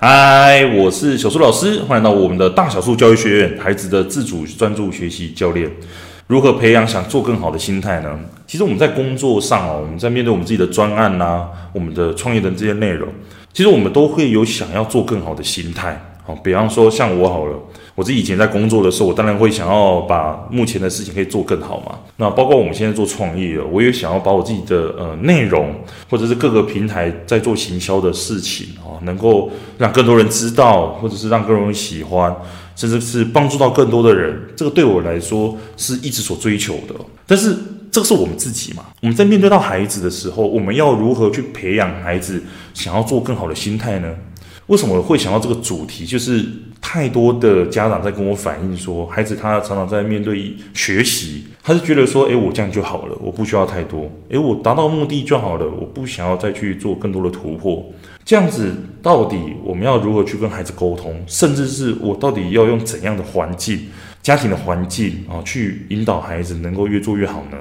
[0.00, 5.68] 嗨，我是小树老师，欢迎来到我们的大小树教育学院，孩子的自主专注学习教练。
[6.28, 8.16] 如何培养想做更好的心态呢？
[8.46, 13.08] 其实我们在工作上哦，我们在面对我们自己的专案呐，我们的创业的这些内容，
[13.52, 16.00] 其实我们都会有想要做更好的心态。
[16.24, 17.58] 好，比方说像我好了。
[17.96, 21.98] 我自己以前在工作的时候，我当然会想要把目前的事情可以做更好嘛。
[22.18, 25.74] 那包括我们现在做创业，我也想要把我自己的呃内容，
[26.08, 28.68] 或者是各个平台在做行销的事情
[29.02, 32.34] 能够让更多人知道，或者是让更多人喜欢，
[32.76, 34.40] 甚至是帮助到更多的人。
[34.56, 36.94] 这个对我来说是一直所追求的。
[37.26, 37.56] 但是
[37.90, 38.84] 这个是我们自己嘛？
[39.02, 42.42] 我们在面对到孩子的时候，我们要如何去培养孩子
[42.74, 44.14] 想要做更好的心态呢？
[44.66, 46.04] 为什么会想到这个主题？
[46.04, 46.44] 就是
[46.78, 57.82] 太多的家长在跟我反映说，孩子他常常在面对学习，他是觉得说，诶，我这样就好了，我不需要太多，诶，我达到目的就好了，我不想要再去做更多的突破。
[58.28, 61.18] 这样子到底我们要如何去跟孩子沟通？
[61.26, 63.88] 甚至是我到底要用怎样的环境、
[64.22, 67.56] 家庭的环境啊，去引导孩子能够越做越好呢？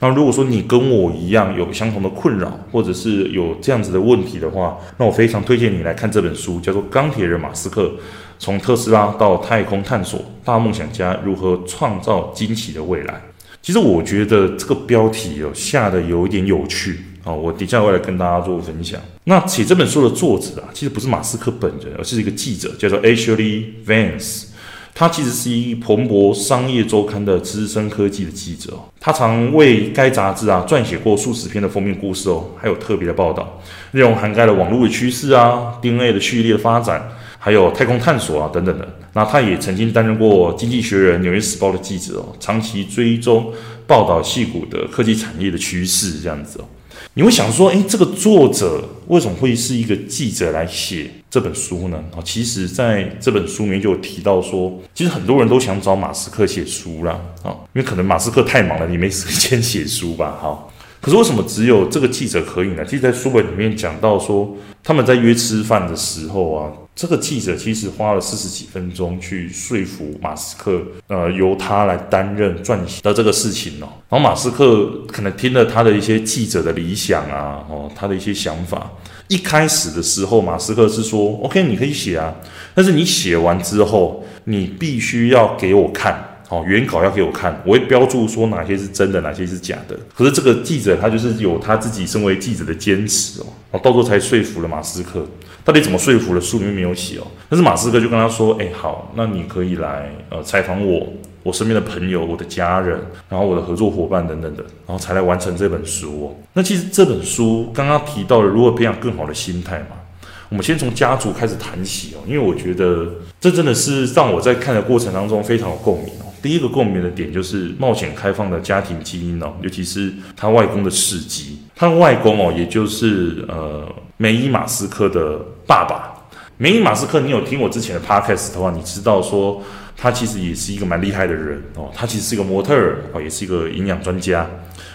[0.00, 7.92] 那如果说你跟我一样有相同的困扰，或者是有这样子的问题的话，那我非常推荐你来看这本书，叫做《钢铁人马斯克：
[8.40, 13.14] 从特斯拉到太空探索，大梦想家如何创造惊奇的未来》。
[13.62, 16.98] 其实我觉得这个标题哦下的有一点有趣
[17.28, 18.98] 啊，我底下会来跟大家做分享。
[19.24, 24.44] 那写这本书的作者啊，其实不是马斯克本人，而是一个记者，叫做 Ashley Vance。
[24.94, 33.60] 他其实是一蓬勃商业周刊的资深科技的记者，他常为该杂志啊撰写过数十篇的封面故事哦，还有特别的报道，
[33.92, 37.06] 内容涵盖了网络的趋势啊、DNA 的序列的发展，
[37.38, 38.88] 还有太空探索啊等等的。
[39.12, 43.52] 那他也曾经担任过《经济学人》《纽约时报》的记者哦，长期追踪
[43.86, 46.64] 报道矽谷的科技产业的趋势这样子哦。
[47.14, 52.02] 你会想说，诶，这个作者为什么会是一个记者来写这本书呢？
[52.16, 60.66] 啊，其实在这本书里面就有提到说，其实很多人都想找马斯克写书啦，啊，因为可能马斯克太忙了，你没时间写书吧，哈。
[61.00, 62.84] 可是为什么只有这个记者可以呢？
[62.84, 73.86] 其实，在书本里面讲到说，他们在约吃饭的时候啊，这个记者其实花了四十几分钟去说服马斯克，呃，由他来担任撰写的这个事情哦。
[74.08, 78.90] 然后马斯克可能听了他的一些记者的理想啊，哦，他的一些想法。
[79.28, 82.34] 一开始的时候，马斯克是说：“OK，你可以写啊，
[82.74, 89.94] 但是你写完之后，你必须要给我看。”好，原稿要给我看，我会标注说哪些是真的，哪些是假的。
[90.14, 95.24] 可是这个记者他就是有他自己身为记者的坚持哦，然后到时候才说服了马斯克。
[95.62, 96.40] 到底怎么说服了？
[96.40, 97.26] 书里面没有写哦。
[97.50, 101.06] 但是马斯克就跟他说：“哎，好，那你可以来呃采访我，
[101.42, 102.98] 我身边的朋友，我的家人，
[103.28, 106.34] 然后我的合作伙伴等等的，然后才来完成这本书哦。
[106.54, 109.96] 那其实这本书刚刚提到了如何培养更好的心态嘛。
[110.48, 113.06] 我们先从家族开始谈起哦，因为我觉得
[113.38, 116.14] 这真的是让我在看的过程当中非常有共鸣。
[116.42, 121.58] 第一个共鸣的点就是冒险开放的家庭基因哦，尤其是他外公的事迹。
[121.74, 126.14] 他的外公哦，也就是呃梅伊马斯克的爸爸。
[126.56, 129.62] 梅伊马斯克，你有听我之前的 podcast 的话，你知道说
[129.96, 131.88] 他其实也是一个蛮厉害的人哦。
[131.94, 134.44] 他其实是一个模特儿哦，也是一个营养专家。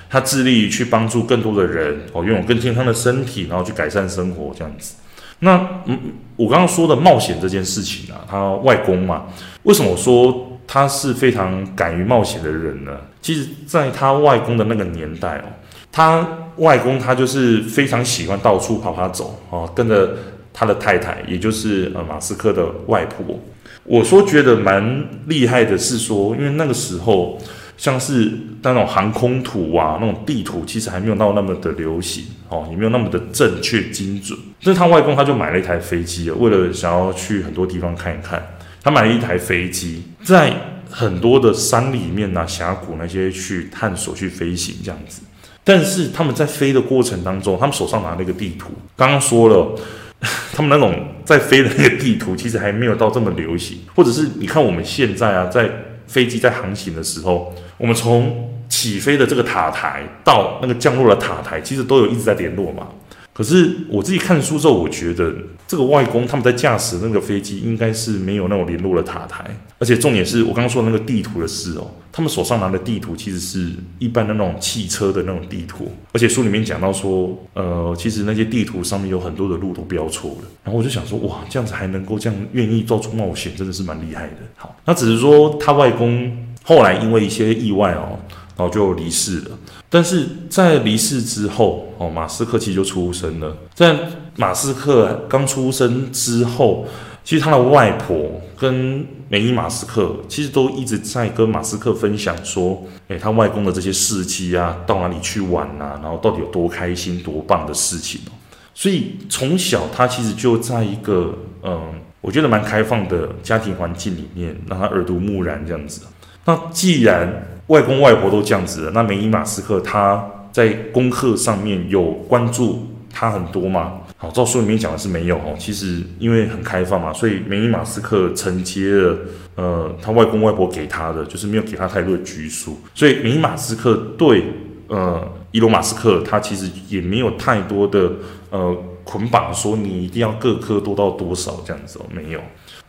[0.10, 4.96] 他致力于去帮助更多的人哦，拥有更健康的身体，然后去改善生活这样子。
[5.40, 5.98] 那嗯，
[6.36, 9.24] 我刚刚说的冒险这件事情啊，他外公嘛，
[9.64, 12.92] 为什么我说他是非常敢于冒险的人呢？
[13.22, 15.44] 其实，在他外公的那个年代哦，
[15.92, 20.18] 他外公他就是非常喜欢到处跑跑走哦，跟着
[20.52, 23.40] 他的太太，也就是呃马斯克的外婆。
[23.84, 27.38] 我说觉得蛮厉害的是说，因为那个时候。
[27.76, 28.32] 像是
[28.62, 34.38] 那种航空图啊，那种地图，其实还没有到那么的流行哦，也没有那么的正确精准。
[34.62, 38.42] 所以他外公他就买了一台飞机，为了想要去很多地方看一看，
[38.84, 40.54] 他买了一台飞机，在
[40.90, 45.22] 很多的山里面啊、峡谷那些去探索、去飞行这样子。
[45.64, 49.80] 但是他们在飞的过程当中，他们手上拿那个地图，刚刚说了，
[50.54, 55.70] 他们那种在飞的那个地图，其实还没有到这么流行，或者是你看我们现在啊，在。
[56.06, 62.90] 飞机在航行的时候，我们从起飞的这个塔台到那个降落的塔台，其实都有一直在联络嘛。
[63.34, 65.34] 可是我自己看书之后，我觉得
[65.68, 69.44] 这个外公他们在驾驶那个飞机，应该是没有那种联络的塔台。
[69.80, 75.92] 而且重点是我刚刚说的那个地图的事哦，他们手上拿的地图其实是一般的那种汽车的那种地图。
[76.12, 80.48] 而且书里面讲到说，呃，其实那些地图上面有很多的路都标错了。
[80.64, 84.36] 然后我就想说，哇，这样子还能够这样愿意做出冒险，真的是蛮厉害的。
[84.56, 86.32] 好，那只是说他外公
[86.64, 88.20] 后来因为一些意外哦。
[88.56, 89.58] 然后就离世了。
[89.94, 93.56] 但是在离世之后，哦，马斯克其实就出生了。
[93.76, 93.96] 在
[94.38, 96.88] 马斯克刚出生之后，
[97.24, 108.20] 其实他的外婆跟梅伊马斯克其实都一直在跟马斯克分享说，诶，他外公的这些事迹啊，到哪里去玩啊，然后到底有多开心、多棒的事情。
[108.74, 111.80] 所以从小他其实就在一个嗯，
[112.20, 116.02] 我觉得蛮开放的家庭环境里面，让他耳濡目染这样子。
[116.46, 123.94] 那既然外公外婆都这样子了，那梅姨马斯克他在功课上面有关注他很多吗？
[124.18, 125.56] 好，照书里面讲的是没有哦。
[125.58, 129.18] 其实因为很开放嘛，所以梅姨马斯克承接了
[129.56, 132.78] 呃他外公外婆给他的，就是没有给他太多的拘束。
[132.94, 134.46] 所以梅伊马斯克对
[134.88, 138.12] 呃伊隆马斯克他其实也没有太多的
[138.50, 142.40] 呃捆绑，说你一定要各科多到多少这样子哦，没有。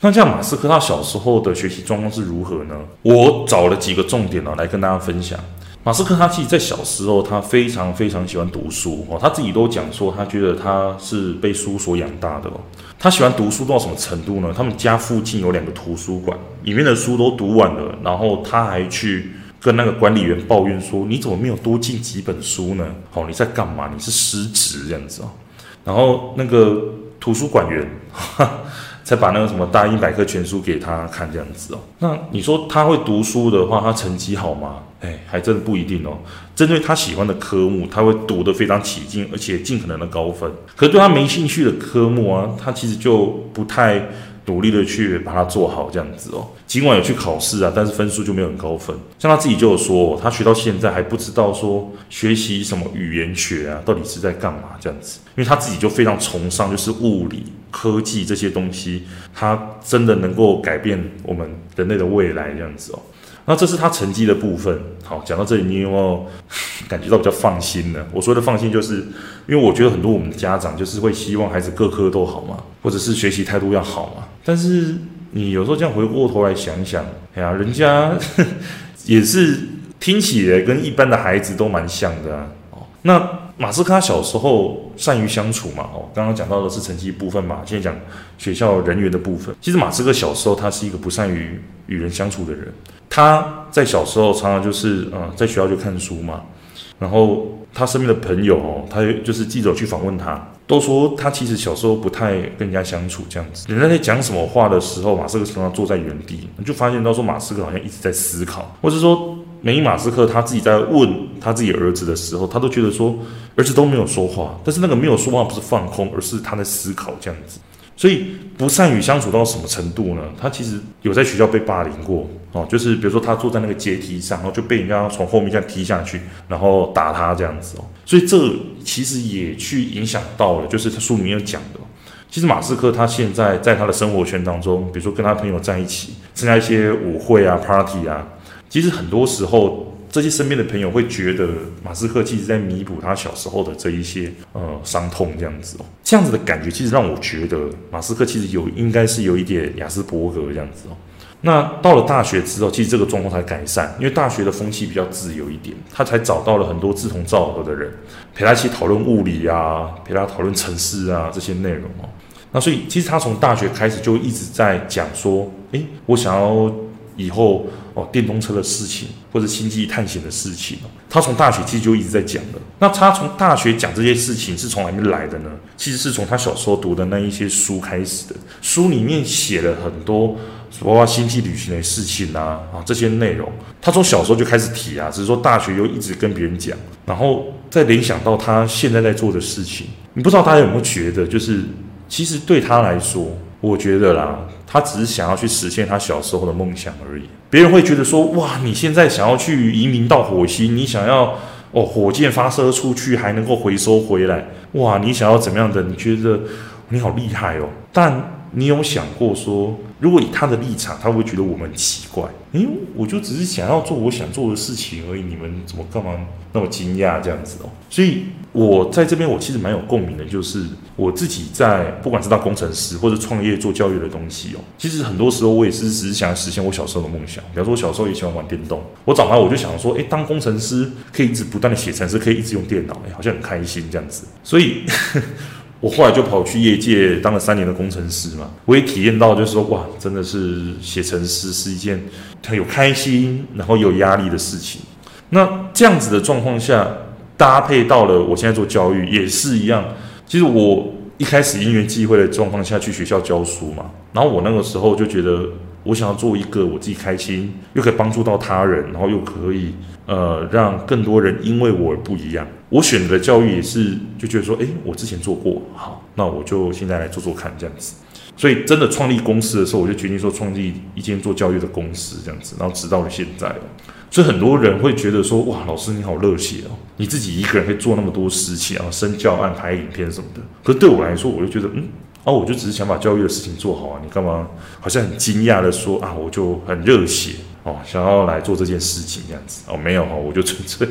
[0.00, 2.74] 那这样，马斯克他小时候的学习状况是如何呢？
[3.02, 5.38] 我找了几个重点呢，来跟大家分享。
[5.82, 12.60] 马斯克他其实在小时候，他非常非常喜欢读书哦，他自己都讲说，他觉得他是被书所养大的哦。
[12.98, 14.52] 他喜欢读书到什么程度呢？
[14.56, 22.86] 他们家附近有两个图书馆，里面的书都读完了，然后他还去跟那个管理员抱怨说：“你怎么没有多进几本书呢？
[23.12, 23.90] 哦，你在干嘛？
[23.92, 25.30] 你是失职这样子哦。”
[25.84, 26.82] 然后那个
[27.20, 27.88] 图书馆员。
[28.12, 28.48] 哈
[29.04, 31.78] 才把那个什么大英百科全书给他看这样子哦。
[31.98, 34.76] 那你说他会读书的话，他成绩好吗？
[35.02, 36.16] 哎，还真的不一定哦。
[36.56, 40.50] 针对他喜欢的科目，他会读得非常起劲，而且尽可能的高分。
[40.74, 44.08] 可是对他没兴趣的科目啊，他其实就不太。
[44.46, 46.48] 努力的去把它做好，这样子哦。
[46.66, 48.96] 尽管有去考试啊，但是分数就没有很高分。
[49.18, 55.20] 像他自己就有说，他学到现在还不知道说学习什么语言学啊，到底是在干嘛这样子。
[55.36, 59.04] 因为他自己就非常崇尚就是物理、科技这些东西，
[59.34, 62.98] 他真的能够改变我们人类的未来这样子哦。
[63.46, 64.80] 那这是他成绩的部分。
[65.04, 66.26] 好，讲到这里，你有没有
[66.88, 68.06] 感觉到比较放心呢？
[68.10, 69.06] 我说的放心，就是
[69.46, 74.28] 因为我觉得很多我们的家长就是会希望孩子各科都好嘛，或者是学习态度要好嘛。
[74.44, 74.94] 但是
[75.30, 77.02] 你有时候这样回过头来想想，
[77.34, 78.12] 哎呀，人家
[79.06, 79.58] 也是
[79.98, 82.46] 听起来跟一般的孩子都蛮像的啊。
[82.72, 85.84] 哦，那马斯克他小时候善于相处嘛。
[85.94, 87.98] 哦，刚刚讲到的是成绩部分嘛，现在讲
[88.36, 89.54] 学校人员的部分。
[89.60, 92.70] 其实马斯克小时候他是一个不善于与人相处的人。
[93.08, 96.42] 他在小时候常常就是呃，在学校就看书嘛，
[96.98, 103.66] 然后他身边的朋友哦，他就是记者去访问他，都说他其实小时候不太跟人家相处这样子。
[103.68, 113.18] 人家在讲什么话的时候，马斯克常常坐在原地，就发现到说马斯克好像一直在思考，或者说梅伊马斯克他自己在问他自己儿子的时候，他都觉得说
[113.56, 117.58] 儿子都没有说话，但是那个没有说话不是放空，而是他在思考这样子。
[117.96, 118.26] 所以
[118.58, 120.22] 不善于相处到什么程度呢？
[120.40, 127.84] 他其实有在学校被霸凌过哦，就是比如说他坐在那个阶梯上，然后就被人家从后面这样踢下去，然后打他这样子哦。
[128.04, 128.50] 所以这
[128.84, 131.80] 其实也去影响到了，就是他书里面有讲的。
[132.30, 138.26] 其实马斯克他现在在他的生活圈当中，比如说跟他朋友在一起参加一些舞会啊、party 啊，
[138.68, 139.93] 其实很多时候。
[140.14, 141.48] 这些身边的朋友会觉得
[141.82, 150.94] 马斯克其实在弥补他小时候的这一些呃伤痛，这样子哦，这样子的感觉其实让我觉得马斯克其实有应该是有一点亚斯伯格这样子哦。
[151.40, 157.92] 那到了大学之后，其实这个状况才改善，因为大学的风气比较自由一点，他才找到了很多志同道合的人
[158.36, 162.08] 陪他一起讨论物理啊，陪他讨论程式啊这些内容哦。
[162.52, 166.72] 那所以其实他从大学开始就一直在讲说，诶，我想要。
[167.16, 170.78] 以后哦，电动车的事情或者星际探险的事情，
[171.10, 172.58] 他从大学其实就一直在讲的。
[172.78, 175.50] 那他从大学讲这些事情是从哪里来的呢？
[175.76, 178.36] 其实是从他小时候读的那一些书开始的。
[178.62, 180.36] 书里面写了很多，
[180.84, 183.50] 包括星际旅行的事情啊啊这些内容，
[183.82, 189.88] 他从小时候就开始提啊，只是说大学又一直跟别人讲，然后再联想到他现在在做的事情。
[190.12, 191.64] 你不知道大家有没有觉得，就是
[192.08, 194.38] 其实对他来说，我觉得啦。
[194.66, 197.22] 他只是想要去实现他小时候的梦想而已。
[197.48, 201.32] 别人会觉得说：“哇，你现在想要去移民到火星，你想要
[201.70, 205.80] 哦，火箭发射出去还能够回收回来，哇，你想要怎么样的？
[205.82, 206.40] 你觉得
[206.88, 212.24] 你好厉害哦。”但你有想过说，如果以他的立场，他会觉得我们很奇怪？
[212.52, 216.12] 诶，我就只是想要做我想做的事情而已，你们怎么干嘛
[216.52, 217.70] 那么惊讶这样子哦？
[217.88, 220.62] 所以，我在这边我其实蛮有共鸣的，就是
[220.94, 227.42] 我自己在不管是当工程师或者创业做教育的东西哦，其实很多时候我也是只是想要实现我小时候的梦想。
[227.54, 234.26] 比方说，我小时候也喜欢玩电动，我长大我就想说，诶，当工程师可以一直不断的写程式，可以一直用电脑，诶，好像很开心这样子。
[234.42, 234.82] 所以。
[235.84, 242.02] 我后来就跑去业界当了三年的工程师嘛，我也体验到，就是说，哇，真的是写程式是一件
[242.46, 244.80] 很有开心，然后有压力的事情。
[245.28, 246.88] 那这样子的状况下，
[247.36, 249.84] 搭配到了我现在做教育也是一样。
[250.24, 255.46] 其实我一开始因缘际会的状况下去学校教书嘛，然后我那个时候就觉得，
[255.82, 259.74] 我想要做一个我自己开心，又可以帮助到他人，然后又可以
[260.06, 262.46] 呃让更多人因为我而不一样。
[262.74, 267.94] 我选择教育也是就觉得说，诶，我之前做过，好，那我就现在来做做看这样子。
[268.36, 273.54] 所以真的创立公司的时候，我就决定说创立一间做教育的公司这样子，然后直到了现在。
[274.10, 280.40] 所以很多人会觉得说，哇，老师你好热血哦，你自己一个人可以做那么多事情啊，生教案、拍影片什么的。
[280.64, 281.84] 可是对我来说，我就觉得，嗯，
[282.24, 284.48] 啊，我就只是想把教育的事情做好啊，你干嘛
[284.80, 290.88] 好像很惊讶的说啊，我就很热血哦，想要来做这件事情这样子哦，没有哦，我就纯粹。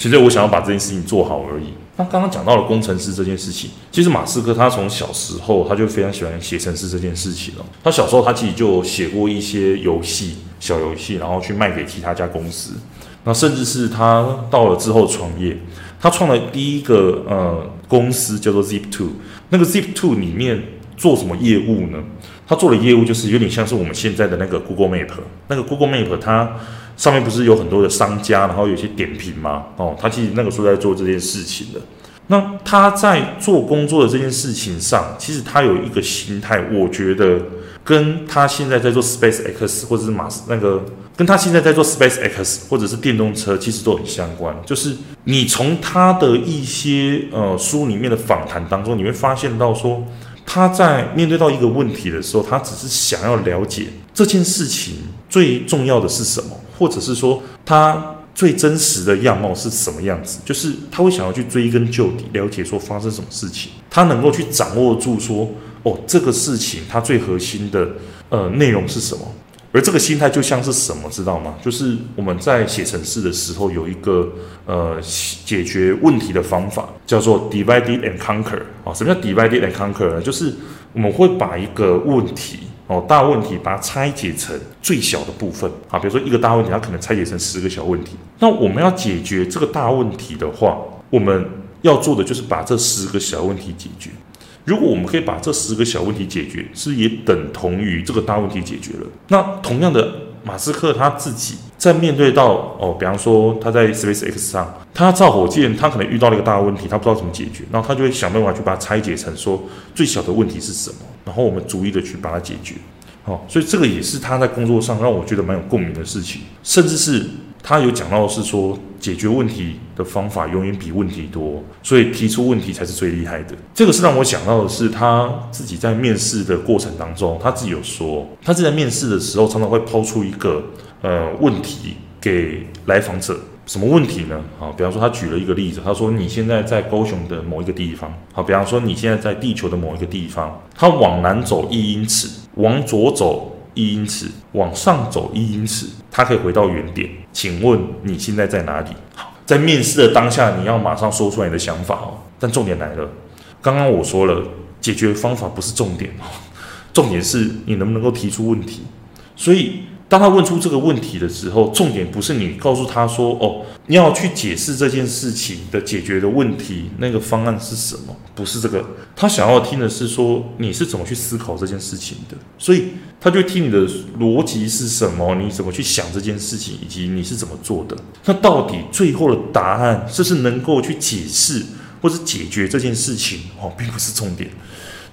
[0.00, 1.74] 其实我想要把这件事情做好而已。
[1.98, 7.64] 那刚刚讲到了工程师这件事情，其实马斯克他从小时候他就非常喜欢写程式这件事情了。
[7.84, 12.72] 他小时候他其实就写过一些游戏，小游戏，然后去卖给其他家公司。
[13.24, 15.54] 那甚至是他到了之后创业，
[16.00, 19.10] 他创了第一个呃公司叫做 Zip Two。
[19.50, 20.62] 那个 Zip Two 里面
[20.96, 21.98] 做什么业务呢？
[22.46, 25.10] 他做的业务就是有点像是我们现在的那个 Google Map。
[25.48, 26.56] 那个 Google Map 它。
[27.00, 29.64] 上面不是有很多的商家，然后有些点评吗？
[29.78, 31.80] 哦，他其实那个时候在做这件事情的。
[32.26, 37.40] 那他在做工作的这件事情上，其实他有一个心态，我觉得
[37.82, 40.84] 跟他现在在做 Space X 或者是马斯那个，
[41.16, 44.54] 跟他现在在做 Space X 或者是电动车，其实都很相关。
[44.66, 50.06] 就是你从他的一些呃书里面的访谈当中，你会发现到说，
[50.44, 54.96] 他在面对到一个问题的时候，他只是想要了解这件事情
[55.30, 56.50] 最重要的是什么。
[56.80, 60.38] 或者是说他最真实的样貌是什么样子？
[60.46, 65.46] 就是他会想要去追根究底，了解说发生什么事情，他能够去掌握住说
[65.82, 67.86] 哦，这个事情它最核心的
[68.30, 69.20] 呃内容是什么？
[69.72, 71.54] 而这个心态就像是什么，知道吗？
[71.62, 74.26] 就是我们在写程式的时候有一个
[74.64, 74.98] 呃
[75.44, 78.94] 解决问题的方法，叫做 divide and conquer 啊。
[78.94, 80.20] 什么叫 divide and conquer 呢？
[80.22, 80.54] 就是
[80.94, 82.60] 我们会把一个问题。
[82.90, 88.16] 哦，大问题把它拆解成最小的部分啊，比如说一个大问题，它可能拆解成十个小问题。
[88.40, 90.76] 那我们要解决这个大问题的话，
[91.08, 91.48] 我们
[91.82, 94.10] 要做的就是把这十个小问题解决。
[94.64, 99.06] 如果我们可以把这十个小问题解决，是也等同于这个大问题解决了。
[99.28, 109.62] 那同样的，马斯克他自己在面对到哦，比方说他在 SpaceX 上，他造火箭，他可能遇到了一个大问题，他不知道怎么解决，然后他就会想办法去把它拆解成说
[109.94, 110.96] 最小的问题是什么。
[111.24, 112.74] 然后我们逐一的去把它解决，
[113.22, 117.24] 好，所以这个也是他在工作上让我觉得蛮有共鸣的事情，甚至是
[117.62, 123.54] 他有讲到是说，解决问题的方法永远比问题多，所以提出问题才是最厉害的。
[123.74, 130.62] 这个是让我想到的是他自己在面试的过程当中，他自己有说，他自己在面试的时候常常会抛出一个
[131.02, 133.38] 呃问题给来访者。
[133.66, 134.42] 什么问题呢？
[134.58, 147.10] 啊，比方说他举了一个例子，他说你现在在高雄的某一个地方，好，比方说你现在在地球的某一个地方，他往南走一英尺，往左走一英尺，往上走一英尺，它可以回到原点。
[147.32, 148.90] 请问你现在在哪里？
[149.14, 152.18] 好，在面试的当下，你要马上说出来你的想法哦。
[152.38, 153.08] 但重点来了，
[153.60, 154.42] 刚刚我说了，
[154.80, 156.24] 解决方法不是重点哦，
[156.92, 158.82] 重点是你能不能够提出问题。
[159.36, 159.82] 所以。
[160.10, 172.36] 当他问出这个问题的时候，重点不是你告诉他说：“哦，你要去解释这件事情的解决的问题，那个方案是什么？”不是这个，他想要听的是说你是怎么去思考这件事情的。
[172.58, 172.88] 所以
[173.20, 173.86] 他就听你的
[174.18, 177.96] 逻辑是什么，你怎么去想这件事情，以及你是怎么做的。
[178.24, 181.62] 那到底最后的答案是是能够去解释
[182.02, 183.42] 或者解决这件事情？
[183.62, 184.50] 哦，并不是重点。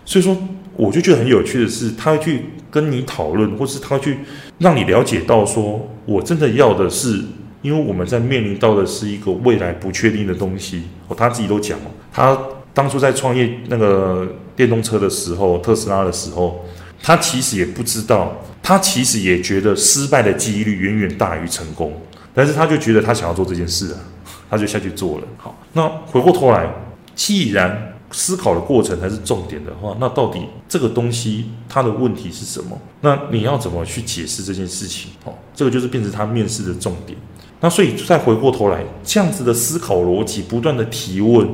[0.05, 0.35] 所以说，
[0.77, 4.19] 我就觉得很有趣的是，他会去跟你讨论，或是他会去
[4.59, 7.21] 让你了解到，说我真的要的是，
[7.63, 10.83] 因为我们在面临到的是一个未来不确定的东西。
[11.07, 12.37] 哦，他自己都讲了，他
[12.73, 16.63] 当初在创业那个电动车的时候，特斯拉的时候，
[17.01, 21.99] 他其实也不知道，他其实也觉得失败的几率远远大于成功，
[22.35, 23.99] 但是他就觉得他想要做这件事啊，
[24.49, 25.23] 他就下去做了。
[25.37, 26.71] 好，那回过头来，
[27.15, 32.77] 既然思考的过程才是重点的话，那到底这个东西它的问题是什么？
[33.01, 35.11] 那你要怎么去解释这件事情？
[35.25, 37.17] 哦，这个就是变成他面试的重点。
[37.59, 41.47] 那所以再回过头来，这样子的思考逻辑，不断的提问，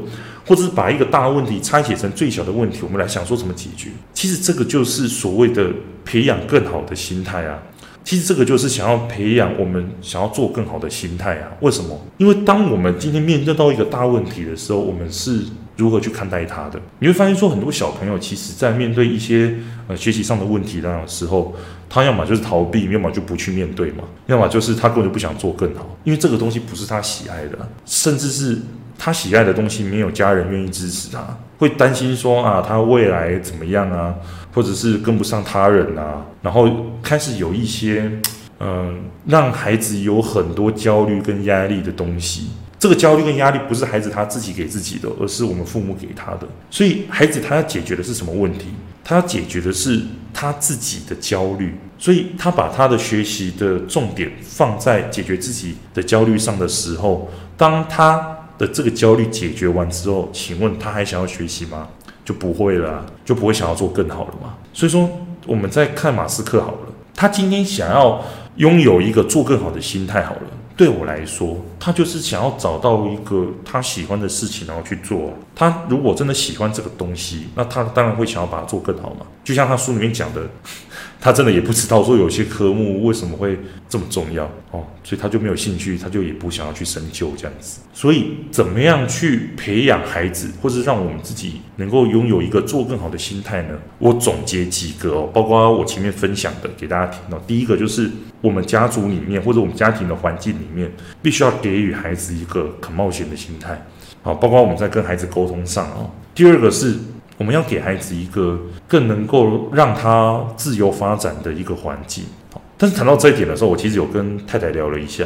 [0.46, 3.90] 或者是把一个大问题拆解成最小的问题，我们来想说怎么解决。
[4.14, 5.72] 其实这个就是所谓的
[6.04, 7.58] 培养更好的心态啊。
[8.04, 11.48] 其实这个就是想要培养我们想要做更好的心态啊。
[11.62, 11.98] 为什么？
[12.18, 15.42] 因为当我们今天面对到一个大问题的时候，我们是
[15.78, 16.80] 如何去看待他的。
[17.00, 19.54] 你会发现说，很多小朋友其实在面对一些
[19.88, 21.56] 呃学习上的问题的时候，
[21.90, 28.58] 他要么就是逃避，要么就不去面对嘛，要么就是他根本就不想做更好，因为这个东西不是他喜爱的，甚至是
[28.98, 34.14] 他喜爱的东西没有家人愿意支持他，会担心说啊，他未来怎么样啊，
[34.54, 36.70] 或者是跟不上他人啊，然后
[37.02, 38.12] 开始有一些。
[38.66, 42.48] 嗯，让孩子有很多焦虑跟压力的东西。
[42.84, 46.40] 这个焦虑跟压力不是孩子他自己给自己的，而是我们父母给他的。
[46.70, 48.66] 所以，孩子他要解决的是什么问题？
[49.06, 50.02] 他要解决的是
[50.34, 51.78] 他自己的焦虑。
[51.98, 61.88] 所以他把他的学习的重点放在解决自己的焦虑上的时候，当他的这个焦虑解决完之后，请问他还想要学习吗？
[62.26, 64.56] 就不会了，就不会想要做更好了嘛。
[64.74, 65.10] 所以说，
[65.48, 68.22] 我们在看马斯克好了，他今天想要。
[68.58, 70.42] 拥有一个做更好的心态好了，
[70.76, 75.32] 对我来说，他就是想要找到一个他喜欢的事情，然后去做。
[75.56, 79.26] 他如果真的喜欢这个东西，那他当然会想要把它做更好嘛。
[79.44, 80.42] 就像他书里面讲的。
[81.24, 87.80] 他真的也不知道说有些科目为什么会这么重要哦，所以他就没有兴趣，他就也不想要去深究这样子。
[87.94, 93.80] 所以，怎么样去培养孩子，或是让我们自己能够拥有一个做更好的心态呢？
[94.00, 97.40] 我总结几个哦，包括我前面分享的给大家听到。
[97.48, 98.12] 第一个就是
[98.42, 103.82] 我们家族里面或者我们家庭的环境里面，必须要给予孩子一个肯冒险的心态
[104.24, 106.06] 啊，包括我们在跟孩子沟通上啊。
[106.36, 106.98] 第二个是。
[107.38, 112.26] 我们要给孩子一个更能够让他自由发展的一个环境。
[112.78, 115.26] 但是谈到这一点的时候，我其实有跟太太聊了一下，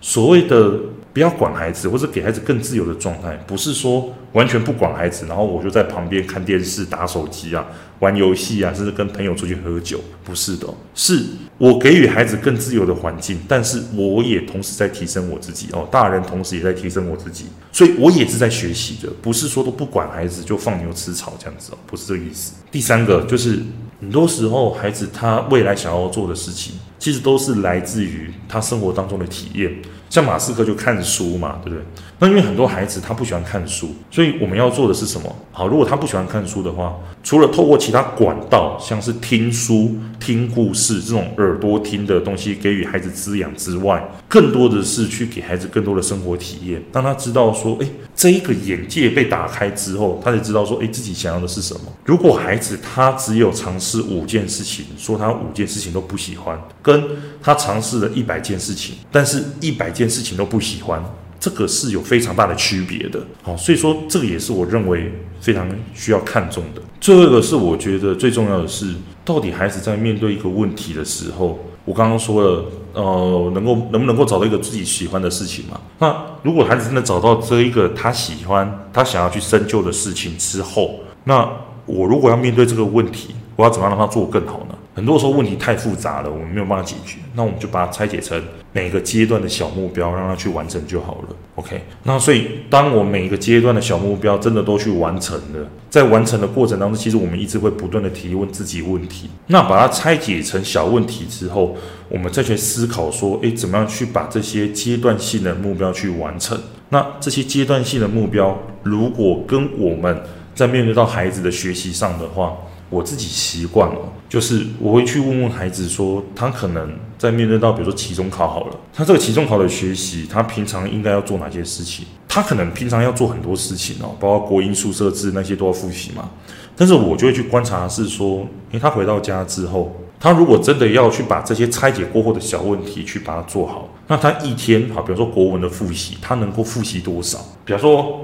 [0.00, 0.72] 所谓的
[1.12, 7.66] 不要管孩子，或者给孩子更自由的状态，不是说完全不管孩子，然后我就在旁边看电视、打手机啊。
[8.04, 11.24] 玩游戏啊，甚至跟朋友出去喝酒，不是的，是
[11.56, 15.88] 我给予孩子更自由的环境，但是我也同时在提升我自己哦。
[15.90, 22.52] 大人同时也在提升我自己，所以我也是在学习的，不是说都不管孩子就放牛吃草这样子哦，不是这个意思。
[22.70, 23.58] 第三个就是
[24.00, 29.74] 很多时候孩子他未来想要做的事情，其实都是来自于他生活当中的体验。
[30.14, 31.84] 像马斯克就看书嘛，对不对？
[32.20, 35.36] 那因为很多孩子他不喜欢看书，所以我们要做的是什么？
[35.50, 36.94] 好，如果他不喜欢看书的话，
[37.24, 51.80] 除了透过其他管道，像是听书、听故事这种耳朵听的东西给予孩子滋养之外，更多的是去给孩子更多的生活体验，当他知道说，诶，这一个眼界被打开之后，他才知道说，诶，自己想要的是什么。
[52.04, 57.02] 如果孩子他只有尝试五件事情，说他五件事情都不喜欢，跟
[57.42, 61.02] 他尝试了一百件事情，但是一百件件事情都不喜欢，
[61.40, 63.20] 这个是有非常大的区别的。
[63.42, 66.82] 好，所以说这个也是我认为非常需要看重的。
[67.00, 72.64] 最后一个是我觉得最重要的是，到底孩子在面对一个问题的时候，我刚刚说了，
[72.94, 75.80] 呃，能够能不能够找到一个自己喜欢的事情嘛？
[75.98, 81.46] 那如果孩子真的找到这一个他喜欢、他想要去深究的事情之后，那
[81.84, 84.74] 我如果要面对这个问题，我要怎么样让他做更好呢？
[84.94, 88.40] 很多时候问题太复杂了，我们没有办法解决，那我们就把它拆解成
[88.74, 91.36] 每个阶段的小目标，让他去完成就好了。
[91.54, 99.30] OK，那所以当我每一个阶段的小目标真的都去完成了，在完成的过程当中，其实我们一直会不断的提问自己问题。
[99.46, 101.76] 那把它拆解成小问题之后，
[102.08, 106.60] 我们再去思考说，诶，怎么样去把这些阶段性的目标去完成？
[106.88, 110.20] 那这些阶段性的目标，如果跟我们
[110.52, 112.56] 在面对到孩子的学习上的话，
[112.94, 122.06] 我自己习惯了，就是我会去问问孩子说，他可能在面对到比如说期中考好了，他这个期中考的学习，他平常应该要做哪些事情？
[122.28, 126.30] 他可能平常要做很多事情哦，包括国英数社自那些都要复习嘛。
[126.76, 128.38] 但是我就会去观察是说，
[128.70, 137.38] 因为他回到家之后，他如果真的要去把这些拆解过后的小问题去把它做好，那他一天好，比如说国文的复习，他能够复习多少？
[137.64, 138.20] 比如说。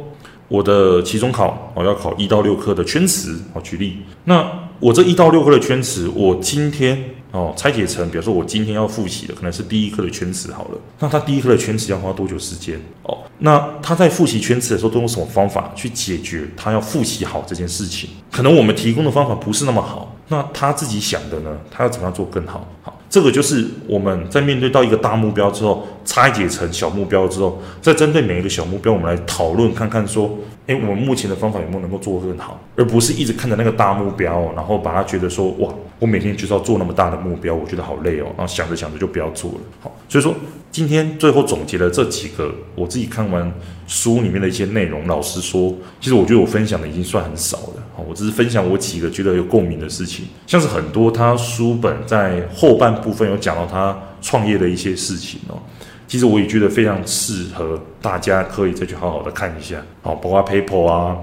[0.50, 3.40] 我的期中考，我要考一到六科的圈词。
[3.54, 4.44] 好举例，那
[4.80, 6.98] 我这一到六科的圈词，我今天
[7.32, 10.78] 哦拆解成，比如说我今天要复习的可能是第一科的圈词好了。
[10.98, 12.80] 那他第一科的圈词要花多久时间？
[13.02, 18.08] 哦，那他在复习圈词的时候都用什么方法去解决他要复习好这件事情？
[18.32, 21.58] 可能我们提供的方法不是那么好，那他自己想的呢？
[21.70, 22.66] 他要怎么样做更好？
[22.82, 22.96] 好。
[23.10, 39.58] 这个就是我们在面对到一个大目标之后，拆解成小目标之后，再针对每一个小目标，我们来讨论看看说，诶，我们目前的方法有没有能够做得更好，而不是一直看着那个大目标，然后把它觉得说，哇，我每天就是要做那么大的目标，我觉得好累哦，然后想着想着就不要做了。
[39.80, 40.34] 好，所以说
[40.70, 43.52] 今天最后总结了这几个我自己看完
[43.86, 47.82] 书里面的一些内容，老实说，其实我觉得我分享的已经算很少了。
[47.94, 55.58] 好，我只是分享我几个觉得有共鸣的事情，像是很多他书本在后半部分有讲到他创业的一些事情哦，
[56.10, 59.80] 其实我也觉得非常适合大家可以再去好好的看一下。
[60.02, 61.16] 好，包括 PayPal 啊，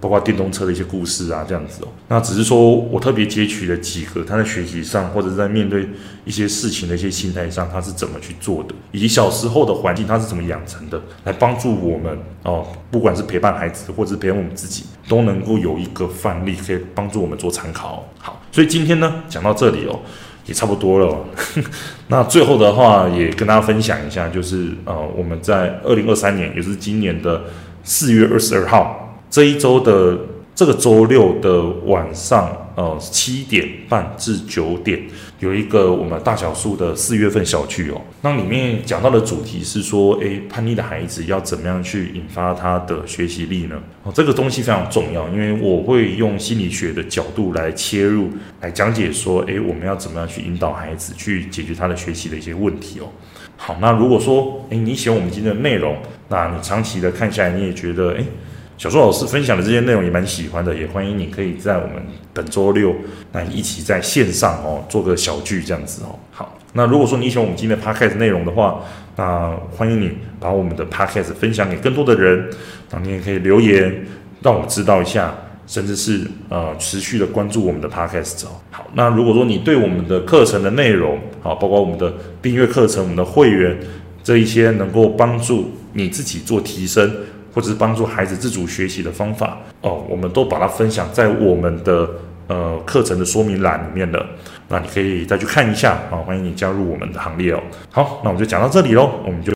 [0.00, 1.88] 包括电动车的一些故事啊，这样子哦。
[2.08, 5.86] 那只是说我特别截取了几个他在学习上或者在面对
[6.24, 18.08] 一些事情的一些心态上，他是怎么去做的，以及小时候的环境他是怎么养成的，来帮助我们哦，不管是陪伴孩子或者是陪伴我们自己，都能够有一个范例可以帮助我们做参考。
[18.18, 20.00] 好，所以今天呢讲到这里哦。
[20.46, 21.24] 也差不多了，
[22.08, 27.42] 那最后的话也跟大家分享一下，就是呃，我们在二零二三年，也是今年的
[27.82, 30.18] 四月二十二号这一周的。
[30.52, 35.00] 这个周六的晚上，呃，七点半至九点，
[35.40, 38.00] 有一个我们大小树的四月份小聚哦。
[38.22, 43.80] 那里面讲到的主题是说，诶，叛逆的孩子要怎么样去引发他的学习力呢？
[44.02, 48.28] 哦，这个东西非常重要，因为我会用心理学的角度来切入，
[48.60, 53.08] 来讲解说，诶，我们要怎么样去引导孩子去解决他的学习的一些问题哦。
[53.56, 55.96] 好，那如果说，诶，你喜欢我们今天的内容，
[56.28, 58.24] 那你长期的看下来，你也觉得，诶。
[58.80, 62.94] 小树老师分享的这些内容也蛮喜欢的，也欢迎你可以在我们本周六
[63.32, 66.18] 来一起在线上哦做个小聚这样子哦。
[66.30, 68.80] 好，那如果说你喜欢我们今天的 podcast 内容的话，
[69.16, 72.48] 那欢迎你把我们的 podcast 分享给更多的人，
[72.90, 74.02] 那你也可以留言
[74.40, 75.34] 让我知道一下，
[75.66, 78.48] 甚至是呃持续的关注我们的 podcast 哦。
[78.70, 83.78] 好，那如果说你对我们的课程的内容，好，包括我们的订阅课程、我们的会员
[84.24, 87.14] 这一些能够帮助你自己做提升。
[87.54, 92.08] 或者是帮助孩子自主学习的方法哦，我们都把它分享在我们的
[92.48, 94.24] 呃课程的说明栏里面的，
[94.68, 97.60] 那你可以再去看一下啊，欢迎你加入我们的行列哦。
[97.90, 99.48] 好，那我们就讲到这里喽，我们就。